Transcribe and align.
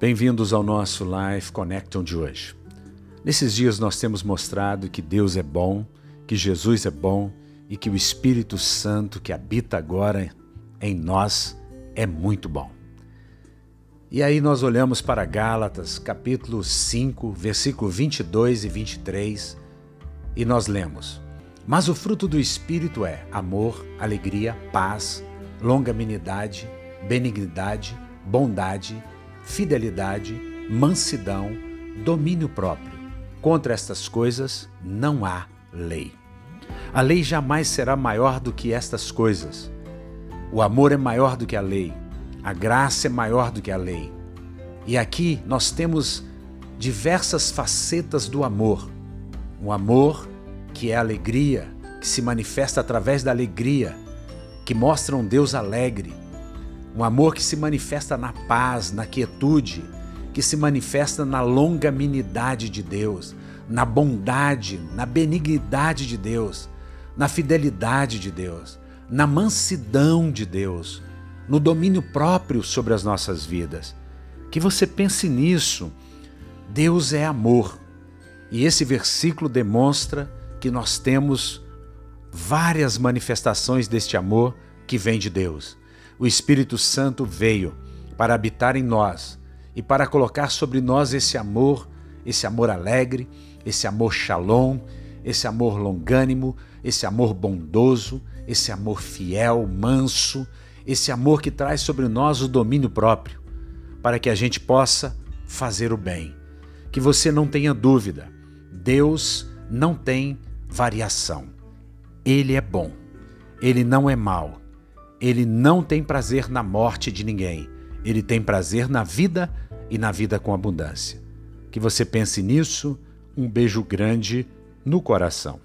Bem-vindos 0.00 0.54
ao 0.54 0.62
nosso 0.62 1.04
Life 1.04 1.52
Connection 1.52 2.02
de 2.02 2.16
hoje. 2.16 2.56
Nesses 3.22 3.54
dias 3.54 3.78
nós 3.78 4.00
temos 4.00 4.22
mostrado 4.22 4.88
que 4.88 5.02
Deus 5.02 5.36
é 5.36 5.42
bom, 5.42 5.84
que 6.26 6.36
Jesus 6.36 6.86
é 6.86 6.90
bom 6.90 7.30
e 7.68 7.76
que 7.76 7.90
o 7.90 7.94
Espírito 7.94 8.56
Santo 8.56 9.20
que 9.20 9.30
habita 9.30 9.76
agora 9.76 10.30
em 10.80 10.94
nós 10.94 11.54
é 11.94 12.06
muito 12.06 12.48
bom. 12.48 12.70
E 14.10 14.22
aí 14.22 14.40
nós 14.40 14.62
olhamos 14.62 15.02
para 15.02 15.22
Gálatas, 15.26 15.98
capítulo 15.98 16.64
5, 16.64 17.32
versículo 17.32 17.90
22 17.90 18.64
e 18.64 18.68
23, 18.70 19.58
e 20.34 20.46
nós 20.46 20.66
lemos: 20.66 21.20
Mas 21.66 21.90
o 21.90 21.94
fruto 21.94 22.26
do 22.26 22.40
Espírito 22.40 23.04
é 23.04 23.26
amor, 23.30 23.84
alegria, 23.98 24.56
paz, 24.72 25.22
longanimidade, 25.60 26.66
benignidade, 27.06 27.94
bondade, 28.24 28.96
fidelidade, 29.42 30.34
mansidão, 30.70 31.50
domínio 32.04 32.48
próprio. 32.48 32.92
Contra 33.40 33.74
estas 33.74 34.08
coisas 34.08 34.68
não 34.82 35.24
há 35.24 35.46
lei. 35.72 36.12
A 36.92 37.00
lei 37.00 37.22
jamais 37.22 37.68
será 37.68 37.96
maior 37.96 38.40
do 38.40 38.52
que 38.52 38.72
estas 38.72 39.10
coisas. 39.10 39.70
O 40.52 40.60
amor 40.60 40.92
é 40.92 40.96
maior 40.96 41.36
do 41.36 41.46
que 41.46 41.56
a 41.56 41.60
lei. 41.60 41.92
A 42.42 42.52
graça 42.52 43.06
é 43.06 43.10
maior 43.10 43.50
do 43.50 43.62
que 43.62 43.70
a 43.70 43.76
lei. 43.76 44.12
E 44.86 44.98
aqui 44.98 45.40
nós 45.46 45.70
temos 45.70 46.24
diversas 46.78 47.50
facetas 47.50 48.28
do 48.28 48.42
amor. 48.42 48.90
Um 49.62 49.70
amor 49.70 50.28
que 50.72 50.90
é 50.90 50.96
alegria, 50.96 51.68
que 52.00 52.08
se 52.08 52.22
manifesta 52.22 52.80
através 52.80 53.22
da 53.22 53.30
alegria, 53.30 53.96
que 54.64 54.74
mostra 54.74 55.14
um 55.16 55.26
Deus 55.26 55.54
alegre, 55.54 56.12
um 56.94 57.04
amor 57.04 57.34
que 57.34 57.42
se 57.42 57.56
manifesta 57.56 58.16
na 58.16 58.32
paz, 58.32 58.92
na 58.92 59.06
quietude, 59.06 59.84
que 60.32 60.42
se 60.42 60.56
manifesta 60.56 61.24
na 61.24 61.40
longanimidade 61.40 62.68
de 62.68 62.82
Deus, 62.82 63.34
na 63.68 63.84
bondade, 63.84 64.80
na 64.94 65.06
benignidade 65.06 66.06
de 66.06 66.16
Deus, 66.16 66.68
na 67.16 67.28
fidelidade 67.28 68.18
de 68.18 68.30
Deus, 68.30 68.78
na 69.08 69.26
mansidão 69.26 70.30
de 70.30 70.44
Deus, 70.44 71.02
no 71.48 71.58
domínio 71.58 72.02
próprio 72.02 72.62
sobre 72.62 72.94
as 72.94 73.02
nossas 73.02 73.44
vidas. 73.44 73.94
Que 74.50 74.60
você 74.60 74.86
pense 74.86 75.28
nisso. 75.28 75.92
Deus 76.68 77.12
é 77.12 77.24
amor. 77.24 77.78
E 78.50 78.64
esse 78.64 78.84
versículo 78.84 79.48
demonstra 79.48 80.30
que 80.60 80.70
nós 80.70 80.98
temos 80.98 81.62
várias 82.32 82.98
manifestações 82.98 83.88
deste 83.88 84.16
amor 84.16 84.56
que 84.86 84.98
vem 84.98 85.18
de 85.18 85.30
Deus 85.30 85.79
o 86.20 86.26
Espírito 86.26 86.76
Santo 86.76 87.24
veio 87.24 87.74
para 88.14 88.34
habitar 88.34 88.76
em 88.76 88.82
nós 88.82 89.38
e 89.74 89.82
para 89.82 90.06
colocar 90.06 90.50
sobre 90.50 90.78
nós 90.78 91.14
esse 91.14 91.38
amor, 91.38 91.88
esse 92.26 92.46
amor 92.46 92.68
alegre, 92.68 93.26
esse 93.64 93.86
amor 93.86 94.12
shalom, 94.12 94.80
esse 95.24 95.46
amor 95.46 95.78
longânimo, 95.78 96.54
esse 96.84 97.06
amor 97.06 97.32
bondoso, 97.32 98.20
esse 98.46 98.70
amor 98.70 99.00
fiel, 99.00 99.66
manso, 99.66 100.46
esse 100.86 101.10
amor 101.10 101.40
que 101.40 101.50
traz 101.50 101.80
sobre 101.80 102.06
nós 102.06 102.42
o 102.42 102.48
domínio 102.48 102.90
próprio, 102.90 103.40
para 104.02 104.18
que 104.18 104.28
a 104.28 104.34
gente 104.34 104.60
possa 104.60 105.16
fazer 105.46 105.90
o 105.90 105.96
bem. 105.96 106.36
Que 106.92 107.00
você 107.00 107.32
não 107.32 107.46
tenha 107.46 107.72
dúvida, 107.72 108.30
Deus 108.70 109.50
não 109.70 109.94
tem 109.94 110.38
variação. 110.68 111.46
Ele 112.26 112.56
é 112.56 112.60
bom, 112.60 112.92
ele 113.62 113.84
não 113.84 114.10
é 114.10 114.14
mau, 114.14 114.59
ele 115.20 115.44
não 115.44 115.82
tem 115.82 116.02
prazer 116.02 116.48
na 116.48 116.62
morte 116.62 117.12
de 117.12 117.22
ninguém. 117.22 117.68
Ele 118.04 118.22
tem 118.22 118.40
prazer 118.40 118.88
na 118.88 119.04
vida 119.04 119.52
e 119.90 119.98
na 119.98 120.10
vida 120.10 120.38
com 120.38 120.54
abundância. 120.54 121.20
Que 121.70 121.78
você 121.78 122.04
pense 122.04 122.42
nisso. 122.42 122.98
Um 123.36 123.48
beijo 123.48 123.82
grande 123.82 124.46
no 124.84 125.00
coração. 125.00 125.60